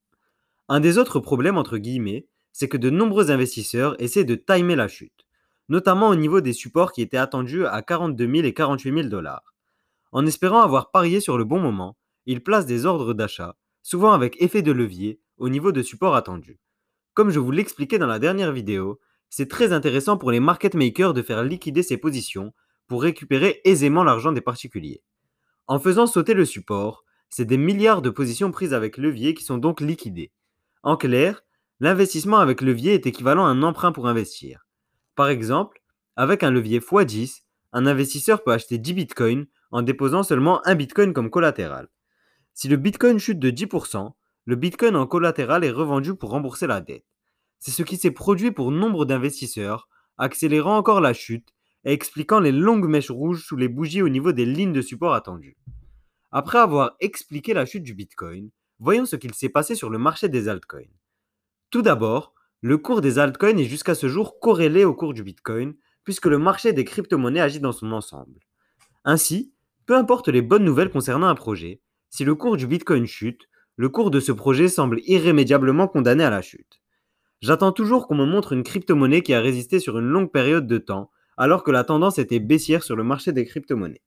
Un 0.67 0.79
des 0.79 0.97
autres 0.97 1.19
problèmes 1.19 1.57
entre 1.57 1.77
guillemets 1.77 2.27
c'est 2.51 2.67
que 2.67 2.77
de 2.77 2.89
nombreux 2.89 3.31
investisseurs 3.31 3.95
essaient 4.01 4.25
de 4.25 4.35
timer 4.35 4.75
la 4.75 4.87
chute, 4.87 5.25
notamment 5.69 6.09
au 6.09 6.15
niveau 6.15 6.41
des 6.41 6.53
supports 6.53 6.91
qui 6.91 7.01
étaient 7.01 7.17
attendus 7.17 7.65
à 7.65 7.81
42 7.81 8.27
000 8.27 8.47
et 8.47 8.53
48 8.53 8.93
000 8.93 9.07
dollars. 9.07 9.53
En 10.11 10.25
espérant 10.25 10.61
avoir 10.61 10.91
parié 10.91 11.21
sur 11.21 11.37
le 11.37 11.45
bon 11.45 11.59
moment, 11.59 11.97
ils 12.25 12.43
placent 12.43 12.65
des 12.65 12.85
ordres 12.85 13.13
d'achat, 13.13 13.55
souvent 13.81 14.11
avec 14.11 14.41
effet 14.41 14.61
de 14.61 14.71
levier, 14.71 15.19
au 15.37 15.49
niveau 15.49 15.71
de 15.71 15.81
supports 15.81 16.15
attendus. 16.15 16.59
Comme 17.13 17.29
je 17.29 17.39
vous 17.39 17.51
l'expliquais 17.51 17.99
dans 17.99 18.07
la 18.07 18.19
dernière 18.19 18.51
vidéo, 18.51 18.99
c'est 19.29 19.49
très 19.49 19.71
intéressant 19.71 20.17
pour 20.17 20.31
les 20.31 20.39
market 20.39 20.73
makers 20.73 21.13
de 21.13 21.21
faire 21.21 21.43
liquider 21.43 21.83
ces 21.83 21.97
positions 21.97 22.53
pour 22.87 23.03
récupérer 23.03 23.61
aisément 23.63 24.03
l'argent 24.03 24.31
des 24.31 24.41
particuliers. 24.41 25.01
En 25.67 25.79
faisant 25.79 26.07
sauter 26.07 26.33
le 26.33 26.45
support, 26.45 27.03
c'est 27.29 27.45
des 27.45 27.57
milliards 27.57 28.01
de 28.01 28.09
positions 28.09 28.51
prises 28.51 28.73
avec 28.73 28.97
levier 28.97 29.35
qui 29.35 29.43
sont 29.43 29.59
donc 29.59 29.81
liquidées. 29.81 30.31
En 30.81 30.97
clair, 30.97 31.43
L'investissement 31.81 32.39
avec 32.39 32.59
levier 32.59 32.93
est 32.93 33.07
équivalent 33.07 33.45
à 33.45 33.49
un 33.49 33.63
emprunt 33.63 33.93
pour 33.93 34.07
investir. 34.07 34.67
Par 35.19 35.27
exemple, 35.27 35.81
avec 36.15 36.43
un 36.43 36.49
levier 36.49 36.79
x10, 36.79 37.41
un 37.73 37.85
investisseur 37.87 38.41
peut 38.41 38.53
acheter 38.53 38.77
10 38.77 38.93
bitcoins 38.93 39.47
en 39.69 39.81
déposant 39.81 40.23
seulement 40.23 40.65
un 40.65 40.75
bitcoin 40.75 41.11
comme 41.11 41.29
collatéral. 41.29 41.89
Si 42.53 42.69
le 42.69 42.77
bitcoin 42.77 43.19
chute 43.19 43.37
de 43.37 43.51
10%, 43.51 44.13
le 44.45 44.55
bitcoin 44.55 44.95
en 44.95 45.05
collatéral 45.07 45.65
est 45.65 45.71
revendu 45.71 46.15
pour 46.15 46.29
rembourser 46.29 46.67
la 46.67 46.79
dette. 46.79 47.03
C'est 47.57 47.71
ce 47.71 47.83
qui 47.83 47.97
s'est 47.97 48.11
produit 48.11 48.51
pour 48.51 48.71
nombre 48.71 49.03
d'investisseurs, 49.03 49.89
accélérant 50.17 50.77
encore 50.77 51.01
la 51.01 51.11
chute 51.11 51.49
et 51.83 51.91
expliquant 51.91 52.39
les 52.39 52.53
longues 52.53 52.87
mèches 52.87 53.11
rouges 53.11 53.43
sous 53.43 53.57
les 53.57 53.67
bougies 53.67 54.01
au 54.01 54.07
niveau 54.07 54.31
des 54.31 54.45
lignes 54.45 54.71
de 54.71 54.81
support 54.81 55.13
attendues. 55.13 55.57
Après 56.31 56.59
avoir 56.59 56.95
expliqué 57.01 57.53
la 57.53 57.65
chute 57.65 57.83
du 57.83 57.93
bitcoin, 57.93 58.51
voyons 58.79 59.05
ce 59.05 59.17
qu'il 59.17 59.33
s'est 59.33 59.49
passé 59.49 59.75
sur 59.75 59.89
le 59.89 59.97
marché 59.97 60.29
des 60.29 60.47
altcoins. 60.47 60.95
Tout 61.71 61.81
d'abord, 61.81 62.33
le 62.61 62.77
cours 62.77 63.01
des 63.01 63.19
altcoins 63.19 63.57
est 63.57 63.65
jusqu'à 63.65 63.95
ce 63.95 64.07
jour 64.09 64.39
corrélé 64.39 64.83
au 64.83 64.93
cours 64.93 65.13
du 65.13 65.23
Bitcoin, 65.23 65.75
puisque 66.03 66.25
le 66.25 66.37
marché 66.37 66.73
des 66.73 66.83
crypto-monnaies 66.83 67.39
agit 67.39 67.59
dans 67.59 67.71
son 67.71 67.91
ensemble. 67.91 68.39
Ainsi, 69.05 69.53
peu 69.85 69.95
importe 69.95 70.27
les 70.27 70.41
bonnes 70.41 70.65
nouvelles 70.65 70.89
concernant 70.89 71.27
un 71.27 71.35
projet, 71.35 71.81
si 72.09 72.25
le 72.25 72.35
cours 72.35 72.57
du 72.57 72.67
Bitcoin 72.67 73.05
chute, 73.05 73.47
le 73.77 73.87
cours 73.87 74.11
de 74.11 74.19
ce 74.19 74.33
projet 74.33 74.67
semble 74.67 74.99
irrémédiablement 75.05 75.87
condamné 75.87 76.23
à 76.23 76.29
la 76.29 76.41
chute. 76.41 76.81
J'attends 77.41 77.71
toujours 77.71 78.07
qu'on 78.07 78.15
me 78.15 78.25
montre 78.25 78.51
une 78.51 78.63
crypto-monnaie 78.63 79.21
qui 79.21 79.33
a 79.33 79.39
résisté 79.39 79.79
sur 79.79 79.97
une 79.97 80.09
longue 80.09 80.31
période 80.31 80.67
de 80.67 80.77
temps, 80.77 81.11
alors 81.37 81.63
que 81.63 81.71
la 81.71 81.85
tendance 81.85 82.19
était 82.19 82.39
baissière 82.39 82.83
sur 82.83 82.97
le 82.97 83.03
marché 83.03 83.31
des 83.31 83.45
crypto-monnaies. 83.45 84.01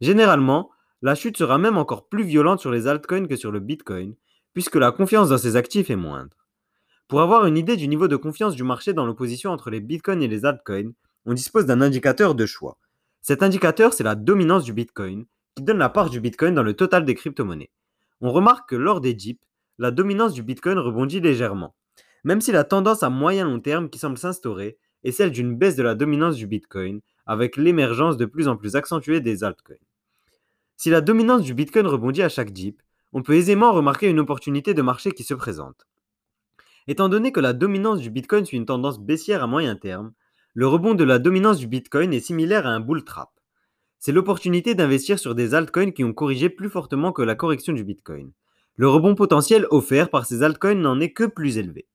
Généralement, 0.00 0.70
la 1.02 1.16
chute 1.16 1.36
sera 1.36 1.58
même 1.58 1.76
encore 1.76 2.08
plus 2.08 2.22
violente 2.22 2.60
sur 2.60 2.70
les 2.70 2.86
altcoins 2.86 3.26
que 3.26 3.34
sur 3.34 3.50
le 3.50 3.58
Bitcoin, 3.58 4.14
puisque 4.52 4.76
la 4.76 4.92
confiance 4.92 5.30
dans 5.30 5.38
ces 5.38 5.56
actifs 5.56 5.90
est 5.90 5.96
moindre. 5.96 6.43
Pour 7.14 7.22
avoir 7.22 7.46
une 7.46 7.56
idée 7.56 7.76
du 7.76 7.86
niveau 7.86 8.08
de 8.08 8.16
confiance 8.16 8.56
du 8.56 8.64
marché 8.64 8.92
dans 8.92 9.06
l'opposition 9.06 9.52
entre 9.52 9.70
les 9.70 9.78
bitcoins 9.78 10.20
et 10.20 10.26
les 10.26 10.44
altcoins, 10.44 10.90
on 11.26 11.32
dispose 11.32 11.64
d'un 11.64 11.80
indicateur 11.80 12.34
de 12.34 12.44
choix. 12.44 12.76
Cet 13.22 13.44
indicateur, 13.44 13.92
c'est 13.92 14.02
la 14.02 14.16
dominance 14.16 14.64
du 14.64 14.72
bitcoin, 14.72 15.24
qui 15.54 15.62
donne 15.62 15.78
la 15.78 15.88
part 15.88 16.10
du 16.10 16.18
bitcoin 16.18 16.56
dans 16.56 16.64
le 16.64 16.74
total 16.74 17.04
des 17.04 17.14
crypto-monnaies. 17.14 17.70
On 18.20 18.32
remarque 18.32 18.68
que 18.68 18.74
lors 18.74 19.00
des 19.00 19.14
dips, 19.14 19.40
la 19.78 19.92
dominance 19.92 20.32
du 20.32 20.42
bitcoin 20.42 20.76
rebondit 20.76 21.20
légèrement, 21.20 21.76
même 22.24 22.40
si 22.40 22.50
la 22.50 22.64
tendance 22.64 23.04
à 23.04 23.10
moyen 23.10 23.44
long 23.44 23.60
terme 23.60 23.90
qui 23.90 24.00
semble 24.00 24.18
s'instaurer 24.18 24.76
est 25.04 25.12
celle 25.12 25.30
d'une 25.30 25.54
baisse 25.54 25.76
de 25.76 25.84
la 25.84 25.94
dominance 25.94 26.34
du 26.34 26.48
bitcoin, 26.48 27.00
avec 27.26 27.56
l'émergence 27.56 28.16
de 28.16 28.26
plus 28.26 28.48
en 28.48 28.56
plus 28.56 28.74
accentuée 28.74 29.20
des 29.20 29.44
altcoins. 29.44 29.76
Si 30.76 30.90
la 30.90 31.00
dominance 31.00 31.42
du 31.42 31.54
bitcoin 31.54 31.86
rebondit 31.86 32.24
à 32.24 32.28
chaque 32.28 32.50
dip, 32.50 32.82
on 33.12 33.22
peut 33.22 33.34
aisément 33.34 33.72
remarquer 33.72 34.08
une 34.08 34.18
opportunité 34.18 34.74
de 34.74 34.82
marché 34.82 35.12
qui 35.12 35.22
se 35.22 35.34
présente. 35.34 35.86
Étant 36.86 37.08
donné 37.08 37.32
que 37.32 37.40
la 37.40 37.54
dominance 37.54 38.00
du 38.00 38.10
Bitcoin 38.10 38.44
suit 38.44 38.58
une 38.58 38.66
tendance 38.66 39.00
baissière 39.00 39.42
à 39.42 39.46
moyen 39.46 39.74
terme, 39.74 40.12
le 40.52 40.66
rebond 40.66 40.94
de 40.94 41.04
la 41.04 41.18
dominance 41.18 41.58
du 41.58 41.66
Bitcoin 41.66 42.12
est 42.12 42.20
similaire 42.20 42.66
à 42.66 42.70
un 42.70 42.80
bull 42.80 43.04
trap. 43.04 43.30
C'est 43.98 44.12
l'opportunité 44.12 44.74
d'investir 44.74 45.18
sur 45.18 45.34
des 45.34 45.54
altcoins 45.54 45.92
qui 45.92 46.04
ont 46.04 46.12
corrigé 46.12 46.50
plus 46.50 46.68
fortement 46.68 47.10
que 47.10 47.22
la 47.22 47.34
correction 47.34 47.72
du 47.72 47.84
Bitcoin. 47.84 48.32
Le 48.76 48.88
rebond 48.88 49.14
potentiel 49.14 49.66
offert 49.70 50.10
par 50.10 50.26
ces 50.26 50.42
altcoins 50.42 50.74
n'en 50.74 51.00
est 51.00 51.12
que 51.12 51.24
plus 51.24 51.56
élevé. 51.56 51.88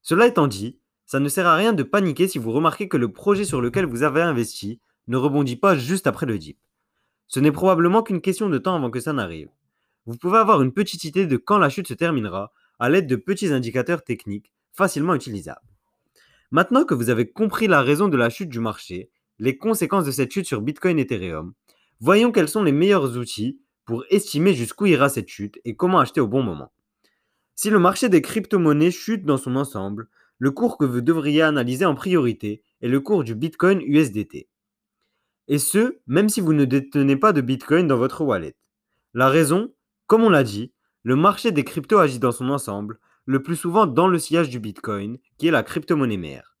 Cela 0.00 0.26
étant 0.26 0.46
dit, 0.46 0.78
ça 1.06 1.18
ne 1.18 1.28
sert 1.28 1.46
à 1.46 1.56
rien 1.56 1.72
de 1.72 1.82
paniquer 1.82 2.28
si 2.28 2.38
vous 2.38 2.52
remarquez 2.52 2.88
que 2.88 2.96
le 2.96 3.10
projet 3.10 3.44
sur 3.44 3.60
lequel 3.60 3.84
vous 3.84 4.04
avez 4.04 4.22
investi 4.22 4.80
ne 5.08 5.16
rebondit 5.16 5.56
pas 5.56 5.76
juste 5.76 6.06
après 6.06 6.26
le 6.26 6.38
dip. 6.38 6.58
Ce 7.26 7.40
n'est 7.40 7.52
probablement 7.52 8.02
qu'une 8.02 8.20
question 8.20 8.48
de 8.48 8.58
temps 8.58 8.76
avant 8.76 8.90
que 8.90 9.00
ça 9.00 9.12
n'arrive. 9.12 9.48
Vous 10.06 10.16
pouvez 10.16 10.38
avoir 10.38 10.62
une 10.62 10.72
petite 10.72 11.04
idée 11.04 11.26
de 11.26 11.36
quand 11.36 11.58
la 11.58 11.68
chute 11.68 11.88
se 11.88 11.94
terminera 11.94 12.52
à 12.78 12.88
l'aide 12.88 13.06
de 13.06 13.16
petits 13.16 13.52
indicateurs 13.52 14.04
techniques 14.04 14.52
facilement 14.72 15.14
utilisables. 15.14 15.60
Maintenant 16.50 16.84
que 16.84 16.94
vous 16.94 17.10
avez 17.10 17.30
compris 17.30 17.66
la 17.66 17.82
raison 17.82 18.08
de 18.08 18.16
la 18.16 18.30
chute 18.30 18.48
du 18.48 18.60
marché, 18.60 19.10
les 19.38 19.56
conséquences 19.56 20.04
de 20.04 20.10
cette 20.10 20.32
chute 20.32 20.46
sur 20.46 20.60
Bitcoin 20.60 20.98
et 20.98 21.02
Ethereum, 21.02 21.54
voyons 22.00 22.32
quels 22.32 22.48
sont 22.48 22.62
les 22.62 22.72
meilleurs 22.72 23.16
outils 23.16 23.58
pour 23.84 24.04
estimer 24.10 24.54
jusqu'où 24.54 24.86
ira 24.86 25.08
cette 25.08 25.28
chute 25.28 25.58
et 25.64 25.76
comment 25.76 26.00
acheter 26.00 26.20
au 26.20 26.28
bon 26.28 26.42
moment. 26.42 26.72
Si 27.54 27.70
le 27.70 27.78
marché 27.78 28.08
des 28.08 28.22
crypto-monnaies 28.22 28.90
chute 28.90 29.24
dans 29.24 29.36
son 29.36 29.56
ensemble, 29.56 30.08
le 30.38 30.50
cours 30.50 30.78
que 30.78 30.84
vous 30.84 31.00
devriez 31.00 31.42
analyser 31.42 31.84
en 31.84 31.94
priorité 31.94 32.62
est 32.82 32.88
le 32.88 33.00
cours 33.00 33.24
du 33.24 33.34
Bitcoin 33.34 33.80
USDT. 33.80 34.48
Et 35.48 35.58
ce, 35.58 35.98
même 36.06 36.28
si 36.28 36.40
vous 36.40 36.52
ne 36.52 36.64
détenez 36.64 37.16
pas 37.16 37.32
de 37.32 37.40
Bitcoin 37.40 37.86
dans 37.86 37.96
votre 37.96 38.22
wallet. 38.22 38.56
La 39.12 39.28
raison 39.28 39.72
Comme 40.06 40.24
on 40.24 40.30
l'a 40.30 40.42
dit, 40.42 40.72
le 41.04 41.16
marché 41.16 41.52
des 41.52 41.64
cryptos 41.64 41.98
agit 41.98 42.18
dans 42.18 42.32
son 42.32 42.48
ensemble, 42.48 42.98
le 43.26 43.42
plus 43.42 43.56
souvent 43.56 43.86
dans 43.86 44.08
le 44.08 44.18
sillage 44.18 44.48
du 44.48 44.58
Bitcoin, 44.58 45.18
qui 45.36 45.46
est 45.46 45.50
la 45.50 45.62
crypto-monnaie 45.62 46.16
mère. 46.16 46.56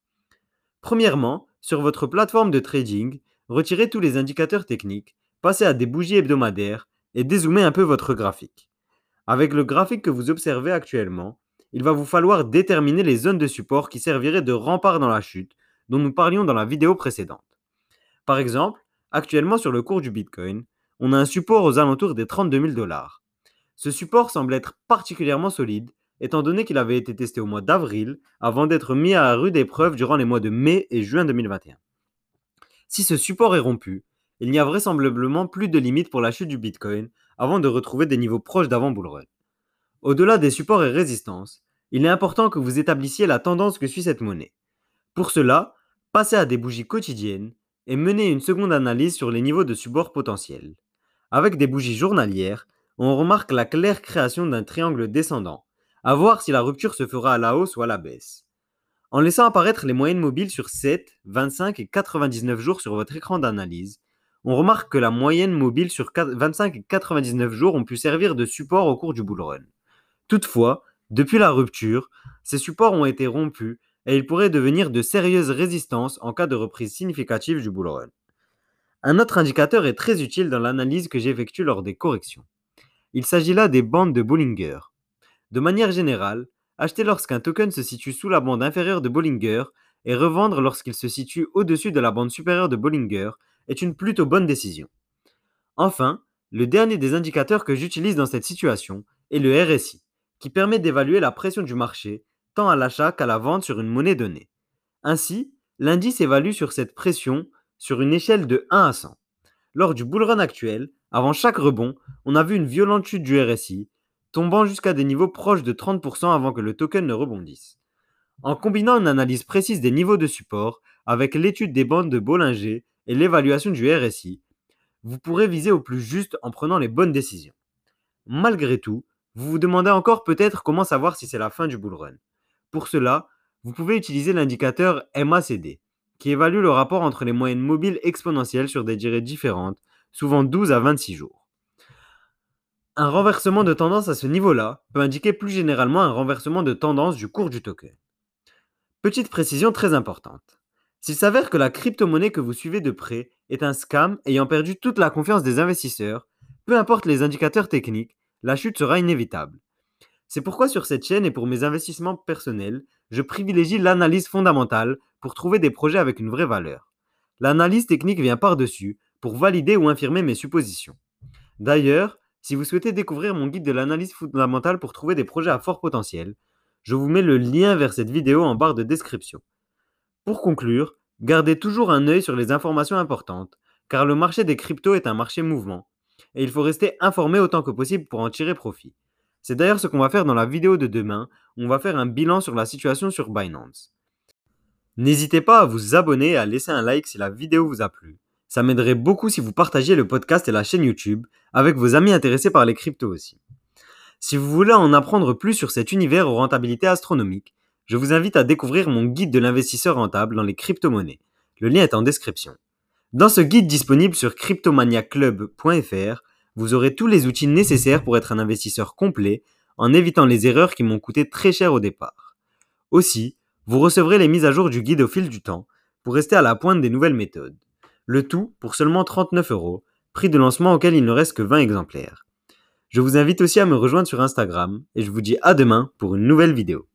Premièrement, 0.82 1.46
sur 1.62 1.80
votre 1.80 2.06
plateforme 2.06 2.50
de 2.50 2.60
trading, 2.60 3.20
retirez 3.48 3.88
tous 3.88 4.00
les 4.00 4.18
indicateurs 4.18 4.66
techniques, 4.66 5.16
passez 5.40 5.64
à 5.64 5.72
des 5.72 5.86
bougies 5.86 6.16
hebdomadaires 6.16 6.88
et 7.14 7.24
dézoomez 7.24 7.62
un 7.62 7.72
peu 7.72 7.80
votre 7.80 8.12
graphique. 8.12 8.68
Avec 9.26 9.54
le 9.54 9.64
graphique 9.64 10.02
que 10.02 10.10
vous 10.10 10.28
observez 10.28 10.72
actuellement, 10.72 11.38
il 11.72 11.82
va 11.82 11.92
vous 11.92 12.04
falloir 12.04 12.44
déterminer 12.44 13.02
les 13.02 13.16
zones 13.16 13.38
de 13.38 13.46
support 13.46 13.88
qui 13.88 13.98
serviraient 13.98 14.42
de 14.42 14.52
rempart 14.52 15.00
dans 15.00 15.08
la 15.08 15.22
chute, 15.22 15.56
dont 15.88 15.98
nous 15.98 16.12
parlions 16.12 16.44
dans 16.44 16.52
la 16.52 16.66
vidéo 16.66 16.94
précédente. 16.94 17.40
Par 18.26 18.36
exemple, 18.36 18.84
actuellement 19.10 19.56
sur 19.56 19.72
le 19.72 19.82
cours 19.82 20.02
du 20.02 20.10
Bitcoin, 20.10 20.64
on 21.00 21.14
a 21.14 21.18
un 21.18 21.24
support 21.24 21.64
aux 21.64 21.78
alentours 21.78 22.14
des 22.14 22.26
32 22.26 22.60
000 22.60 22.72
dollars. 22.74 23.23
Ce 23.76 23.90
support 23.90 24.30
semble 24.30 24.54
être 24.54 24.78
particulièrement 24.88 25.50
solide 25.50 25.90
étant 26.20 26.42
donné 26.42 26.64
qu'il 26.64 26.78
avait 26.78 26.96
été 26.96 27.14
testé 27.14 27.40
au 27.40 27.46
mois 27.46 27.60
d'avril, 27.60 28.18
avant 28.40 28.66
d'être 28.66 28.94
mis 28.94 29.14
à 29.14 29.34
rude 29.34 29.56
épreuve 29.56 29.96
durant 29.96 30.16
les 30.16 30.24
mois 30.24 30.40
de 30.40 30.50
mai 30.50 30.86
et 30.90 31.02
juin 31.02 31.24
2021. 31.24 31.76
Si 32.88 33.02
ce 33.02 33.16
support 33.16 33.56
est 33.56 33.60
rompu, 33.60 34.04
il 34.40 34.50
n'y 34.50 34.58
a 34.58 34.64
vraisemblablement 34.64 35.46
plus 35.46 35.68
de 35.68 35.78
limite 35.78 36.10
pour 36.10 36.20
la 36.20 36.30
chute 36.30 36.48
du 36.48 36.58
Bitcoin 36.58 37.10
avant 37.38 37.60
de 37.60 37.68
retrouver 37.68 38.06
des 38.06 38.16
niveaux 38.16 38.38
proches 38.38 38.68
d'avant 38.68 38.90
bullrun. 38.90 39.24
Au-delà 40.02 40.38
des 40.38 40.50
supports 40.50 40.84
et 40.84 40.90
résistances, 40.90 41.62
il 41.90 42.04
est 42.04 42.08
important 42.08 42.50
que 42.50 42.58
vous 42.58 42.78
établissiez 42.78 43.26
la 43.26 43.38
tendance 43.38 43.78
que 43.78 43.86
suit 43.86 44.02
cette 44.02 44.20
monnaie. 44.20 44.52
Pour 45.14 45.30
cela, 45.30 45.74
passez 46.12 46.36
à 46.36 46.44
des 46.44 46.56
bougies 46.56 46.86
quotidiennes 46.86 47.52
et 47.86 47.96
menez 47.96 48.30
une 48.30 48.40
seconde 48.40 48.72
analyse 48.72 49.14
sur 49.14 49.30
les 49.30 49.42
niveaux 49.42 49.64
de 49.64 49.74
support 49.74 50.12
potentiels. 50.12 50.74
Avec 51.30 51.56
des 51.56 51.66
bougies 51.66 51.96
journalières, 51.96 52.66
on 52.98 53.16
remarque 53.16 53.50
la 53.52 53.64
claire 53.64 54.02
création 54.02 54.46
d'un 54.46 54.62
triangle 54.62 55.10
descendant, 55.10 55.64
à 56.02 56.14
voir 56.14 56.42
si 56.42 56.52
la 56.52 56.60
rupture 56.60 56.94
se 56.94 57.06
fera 57.06 57.34
à 57.34 57.38
la 57.38 57.56
hausse 57.56 57.76
ou 57.76 57.82
à 57.82 57.86
la 57.86 57.98
baisse. 57.98 58.44
En 59.10 59.20
laissant 59.20 59.44
apparaître 59.44 59.86
les 59.86 59.92
moyennes 59.92 60.18
mobiles 60.18 60.50
sur 60.50 60.68
7, 60.68 61.08
25 61.24 61.80
et 61.80 61.86
99 61.86 62.58
jours 62.60 62.80
sur 62.80 62.94
votre 62.94 63.16
écran 63.16 63.38
d'analyse, 63.38 64.00
on 64.44 64.56
remarque 64.56 64.92
que 64.92 64.98
la 64.98 65.10
moyenne 65.10 65.52
mobile 65.52 65.90
sur 65.90 66.12
25 66.14 66.76
et 66.76 66.82
99 66.82 67.52
jours 67.52 67.74
ont 67.74 67.84
pu 67.84 67.96
servir 67.96 68.34
de 68.34 68.44
support 68.44 68.86
au 68.86 68.96
cours 68.96 69.14
du 69.14 69.22
bull 69.22 69.40
run. 69.40 69.64
Toutefois, 70.28 70.84
depuis 71.10 71.38
la 71.38 71.50
rupture, 71.50 72.10
ces 72.42 72.58
supports 72.58 72.92
ont 72.92 73.06
été 73.06 73.26
rompus 73.26 73.78
et 74.06 74.16
ils 74.16 74.26
pourraient 74.26 74.50
devenir 74.50 74.90
de 74.90 75.00
sérieuses 75.00 75.50
résistances 75.50 76.18
en 76.20 76.34
cas 76.34 76.46
de 76.46 76.56
reprise 76.56 76.92
significative 76.92 77.62
du 77.62 77.70
bull 77.70 77.88
run. 77.88 78.08
Un 79.02 79.18
autre 79.18 79.38
indicateur 79.38 79.86
est 79.86 79.94
très 79.94 80.22
utile 80.22 80.50
dans 80.50 80.58
l'analyse 80.58 81.08
que 81.08 81.18
j'effectue 81.18 81.64
lors 81.64 81.82
des 81.82 81.94
corrections. 81.94 82.44
Il 83.14 83.24
s'agit 83.24 83.54
là 83.54 83.68
des 83.68 83.82
bandes 83.82 84.12
de 84.12 84.22
Bollinger. 84.22 84.80
De 85.52 85.60
manière 85.60 85.92
générale, 85.92 86.48
acheter 86.78 87.04
lorsqu'un 87.04 87.38
token 87.38 87.70
se 87.70 87.80
situe 87.80 88.12
sous 88.12 88.28
la 88.28 88.40
bande 88.40 88.60
inférieure 88.60 89.00
de 89.00 89.08
Bollinger 89.08 89.62
et 90.04 90.16
revendre 90.16 90.60
lorsqu'il 90.60 90.94
se 90.94 91.06
situe 91.06 91.46
au-dessus 91.54 91.92
de 91.92 92.00
la 92.00 92.10
bande 92.10 92.32
supérieure 92.32 92.68
de 92.68 92.74
Bollinger 92.74 93.30
est 93.68 93.82
une 93.82 93.94
plutôt 93.94 94.26
bonne 94.26 94.46
décision. 94.46 94.88
Enfin, 95.76 96.22
le 96.50 96.66
dernier 96.66 96.98
des 96.98 97.14
indicateurs 97.14 97.64
que 97.64 97.76
j'utilise 97.76 98.16
dans 98.16 98.26
cette 98.26 98.44
situation 98.44 99.04
est 99.30 99.38
le 99.38 99.62
RSI, 99.62 100.02
qui 100.40 100.50
permet 100.50 100.80
d'évaluer 100.80 101.20
la 101.20 101.30
pression 101.30 101.62
du 101.62 101.76
marché 101.76 102.24
tant 102.56 102.68
à 102.68 102.74
l'achat 102.74 103.12
qu'à 103.12 103.26
la 103.26 103.38
vente 103.38 103.62
sur 103.62 103.78
une 103.78 103.88
monnaie 103.88 104.16
donnée. 104.16 104.48
Ainsi, 105.04 105.52
l'indice 105.78 106.20
évalue 106.20 106.50
sur 106.50 106.72
cette 106.72 106.96
pression 106.96 107.46
sur 107.78 108.00
une 108.00 108.12
échelle 108.12 108.48
de 108.48 108.66
1 108.70 108.88
à 108.88 108.92
100. 108.92 109.16
Lors 109.74 109.94
du 109.94 110.04
bullrun 110.04 110.40
actuel, 110.40 110.90
avant 111.14 111.32
chaque 111.32 111.58
rebond, 111.58 111.94
on 112.24 112.34
a 112.34 112.42
vu 112.42 112.56
une 112.56 112.66
violente 112.66 113.06
chute 113.06 113.22
du 113.22 113.40
RSI 113.40 113.88
tombant 114.32 114.64
jusqu'à 114.64 114.94
des 114.94 115.04
niveaux 115.04 115.28
proches 115.28 115.62
de 115.62 115.72
30% 115.72 116.34
avant 116.34 116.52
que 116.52 116.60
le 116.60 116.74
token 116.74 117.06
ne 117.06 117.12
rebondisse. 117.12 117.78
En 118.42 118.56
combinant 118.56 118.98
une 118.98 119.06
analyse 119.06 119.44
précise 119.44 119.80
des 119.80 119.92
niveaux 119.92 120.16
de 120.16 120.26
support 120.26 120.82
avec 121.06 121.36
l'étude 121.36 121.72
des 121.72 121.84
bandes 121.84 122.10
de 122.10 122.18
Bollinger 122.18 122.84
et 123.06 123.14
l'évaluation 123.14 123.70
du 123.70 123.94
RSI, 123.94 124.42
vous 125.04 125.20
pourrez 125.20 125.46
viser 125.46 125.70
au 125.70 125.78
plus 125.78 126.00
juste 126.00 126.36
en 126.42 126.50
prenant 126.50 126.78
les 126.78 126.88
bonnes 126.88 127.12
décisions. 127.12 127.54
Malgré 128.26 128.80
tout, 128.80 129.04
vous 129.36 129.52
vous 129.52 129.60
demandez 129.60 129.92
encore 129.92 130.24
peut-être 130.24 130.64
comment 130.64 130.82
savoir 130.82 131.14
si 131.14 131.28
c'est 131.28 131.38
la 131.38 131.50
fin 131.50 131.68
du 131.68 131.78
bull 131.78 131.94
run. 131.94 132.16
Pour 132.72 132.88
cela, 132.88 133.28
vous 133.62 133.72
pouvez 133.72 133.96
utiliser 133.96 134.32
l'indicateur 134.32 135.04
MACD, 135.14 135.78
qui 136.18 136.30
évalue 136.30 136.60
le 136.60 136.70
rapport 136.70 137.02
entre 137.02 137.24
les 137.24 137.30
moyennes 137.30 137.60
mobiles 137.60 138.00
exponentielles 138.02 138.68
sur 138.68 138.82
des 138.82 138.96
durées 138.96 139.20
différentes, 139.20 139.78
souvent 140.14 140.44
12 140.44 140.70
à 140.70 140.78
26 140.78 141.14
jours. 141.16 141.48
Un 142.96 143.10
renversement 143.10 143.64
de 143.64 143.74
tendance 143.74 144.08
à 144.08 144.14
ce 144.14 144.28
niveau-là 144.28 144.84
peut 144.94 145.00
indiquer 145.00 145.32
plus 145.32 145.50
généralement 145.50 146.02
un 146.02 146.12
renversement 146.12 146.62
de 146.62 146.72
tendance 146.72 147.16
du 147.16 147.26
cours 147.26 147.50
du 147.50 147.60
token. 147.60 147.96
Petite 149.02 149.28
précision 149.28 149.72
très 149.72 149.92
importante. 149.92 150.60
S'il 151.00 151.16
s'avère 151.16 151.50
que 151.50 151.56
la 151.56 151.68
crypto-monnaie 151.68 152.30
que 152.30 152.40
vous 152.40 152.52
suivez 152.52 152.80
de 152.80 152.92
près 152.92 153.30
est 153.50 153.64
un 153.64 153.72
scam 153.72 154.18
ayant 154.24 154.46
perdu 154.46 154.76
toute 154.76 154.98
la 154.98 155.10
confiance 155.10 155.42
des 155.42 155.58
investisseurs, 155.58 156.28
peu 156.64 156.78
importe 156.78 157.06
les 157.06 157.22
indicateurs 157.22 157.68
techniques, 157.68 158.16
la 158.44 158.54
chute 158.54 158.78
sera 158.78 159.00
inévitable. 159.00 159.58
C'est 160.28 160.42
pourquoi 160.42 160.68
sur 160.68 160.86
cette 160.86 161.04
chaîne 161.04 161.26
et 161.26 161.32
pour 161.32 161.48
mes 161.48 161.64
investissements 161.64 162.16
personnels, 162.16 162.84
je 163.10 163.20
privilégie 163.20 163.78
l'analyse 163.78 164.28
fondamentale 164.28 164.98
pour 165.20 165.34
trouver 165.34 165.58
des 165.58 165.70
projets 165.70 165.98
avec 165.98 166.20
une 166.20 166.30
vraie 166.30 166.46
valeur. 166.46 166.92
L'analyse 167.40 167.86
technique 167.86 168.20
vient 168.20 168.36
par-dessus 168.36 169.00
pour 169.24 169.38
valider 169.38 169.78
ou 169.78 169.88
infirmer 169.88 170.20
mes 170.20 170.34
suppositions. 170.34 170.98
D'ailleurs, 171.58 172.18
si 172.42 172.54
vous 172.54 172.64
souhaitez 172.64 172.92
découvrir 172.92 173.34
mon 173.34 173.46
guide 173.46 173.64
de 173.64 173.72
l'analyse 173.72 174.12
fondamentale 174.12 174.78
pour 174.78 174.92
trouver 174.92 175.14
des 175.14 175.24
projets 175.24 175.48
à 175.48 175.58
fort 175.58 175.80
potentiel, 175.80 176.34
je 176.82 176.94
vous 176.94 177.08
mets 177.08 177.22
le 177.22 177.38
lien 177.38 177.74
vers 177.74 177.94
cette 177.94 178.10
vidéo 178.10 178.42
en 178.42 178.54
barre 178.54 178.74
de 178.74 178.82
description. 178.82 179.40
Pour 180.26 180.42
conclure, 180.42 180.96
gardez 181.22 181.58
toujours 181.58 181.90
un 181.90 182.06
œil 182.06 182.20
sur 182.20 182.36
les 182.36 182.52
informations 182.52 182.98
importantes, 182.98 183.54
car 183.88 184.04
le 184.04 184.14
marché 184.14 184.44
des 184.44 184.56
cryptos 184.56 184.94
est 184.94 185.06
un 185.06 185.14
marché 185.14 185.40
mouvement, 185.40 185.88
et 186.34 186.44
il 186.44 186.50
faut 186.50 186.60
rester 186.60 186.98
informé 187.00 187.38
autant 187.38 187.62
que 187.62 187.70
possible 187.70 188.04
pour 188.04 188.20
en 188.20 188.28
tirer 188.28 188.54
profit. 188.54 188.92
C'est 189.40 189.56
d'ailleurs 189.56 189.80
ce 189.80 189.86
qu'on 189.86 190.00
va 190.00 190.10
faire 190.10 190.26
dans 190.26 190.34
la 190.34 190.44
vidéo 190.44 190.76
de 190.76 190.86
demain, 190.86 191.30
où 191.56 191.62
on 191.62 191.68
va 191.68 191.78
faire 191.78 191.96
un 191.96 192.04
bilan 192.04 192.42
sur 192.42 192.54
la 192.54 192.66
situation 192.66 193.10
sur 193.10 193.30
Binance. 193.30 193.94
N'hésitez 194.98 195.40
pas 195.40 195.60
à 195.60 195.64
vous 195.64 195.94
abonner 195.94 196.32
et 196.32 196.36
à 196.36 196.44
laisser 196.44 196.72
un 196.72 196.82
like 196.82 197.06
si 197.06 197.16
la 197.16 197.30
vidéo 197.30 197.66
vous 197.66 197.80
a 197.80 197.88
plu. 197.88 198.20
Ça 198.48 198.62
m'aiderait 198.62 198.94
beaucoup 198.94 199.28
si 199.28 199.40
vous 199.40 199.52
partagiez 199.52 199.96
le 199.96 200.06
podcast 200.06 200.48
et 200.48 200.52
la 200.52 200.64
chaîne 200.64 200.84
YouTube 200.84 201.26
avec 201.52 201.76
vos 201.76 201.94
amis 201.94 202.12
intéressés 202.12 202.50
par 202.50 202.64
les 202.64 202.74
cryptos 202.74 203.08
aussi. 203.08 203.38
Si 204.20 204.36
vous 204.36 204.50
voulez 204.50 204.72
en 204.72 204.92
apprendre 204.92 205.34
plus 205.34 205.54
sur 205.54 205.70
cet 205.70 205.92
univers 205.92 206.28
aux 206.28 206.36
rentabilités 206.36 206.86
astronomiques, 206.86 207.54
je 207.86 207.96
vous 207.96 208.12
invite 208.12 208.36
à 208.36 208.44
découvrir 208.44 208.88
mon 208.88 209.04
guide 209.04 209.30
de 209.30 209.38
l'investisseur 209.38 209.96
rentable 209.96 210.36
dans 210.36 210.42
les 210.42 210.54
crypto-monnaies. 210.54 211.20
Le 211.60 211.68
lien 211.68 211.82
est 211.82 211.94
en 211.94 212.02
description. 212.02 212.56
Dans 213.12 213.28
ce 213.28 213.40
guide 213.40 213.66
disponible 213.66 214.14
sur 214.14 214.34
cryptomaniaclub.fr, 214.34 216.22
vous 216.56 216.74
aurez 216.74 216.94
tous 216.94 217.06
les 217.06 217.26
outils 217.26 217.46
nécessaires 217.46 218.02
pour 218.02 218.16
être 218.16 218.32
un 218.32 218.38
investisseur 218.38 218.94
complet 218.94 219.42
en 219.76 219.92
évitant 219.92 220.26
les 220.26 220.46
erreurs 220.46 220.74
qui 220.74 220.84
m'ont 220.84 221.00
coûté 221.00 221.28
très 221.28 221.52
cher 221.52 221.72
au 221.72 221.80
départ. 221.80 222.36
Aussi, 222.90 223.36
vous 223.66 223.80
recevrez 223.80 224.18
les 224.18 224.28
mises 224.28 224.44
à 224.44 224.52
jour 224.52 224.70
du 224.70 224.82
guide 224.82 225.00
au 225.00 225.08
fil 225.08 225.28
du 225.28 225.42
temps 225.42 225.66
pour 226.02 226.14
rester 226.14 226.36
à 226.36 226.42
la 226.42 226.54
pointe 226.54 226.80
des 226.80 226.90
nouvelles 226.90 227.14
méthodes. 227.14 227.56
Le 228.06 228.26
tout 228.26 228.54
pour 228.60 228.74
seulement 228.74 229.04
39 229.04 229.50
euros, 229.50 229.84
prix 230.12 230.28
de 230.28 230.38
lancement 230.38 230.74
auquel 230.74 230.94
il 230.94 231.04
ne 231.04 231.10
reste 231.10 231.34
que 231.34 231.42
20 231.42 231.58
exemplaires. 231.58 232.26
Je 232.88 233.00
vous 233.00 233.16
invite 233.16 233.40
aussi 233.40 233.60
à 233.60 233.66
me 233.66 233.76
rejoindre 233.76 234.06
sur 234.06 234.20
Instagram 234.20 234.84
et 234.94 235.02
je 235.02 235.10
vous 235.10 235.20
dis 235.20 235.36
à 235.42 235.54
demain 235.54 235.90
pour 235.98 236.14
une 236.14 236.26
nouvelle 236.26 236.52
vidéo. 236.52 236.86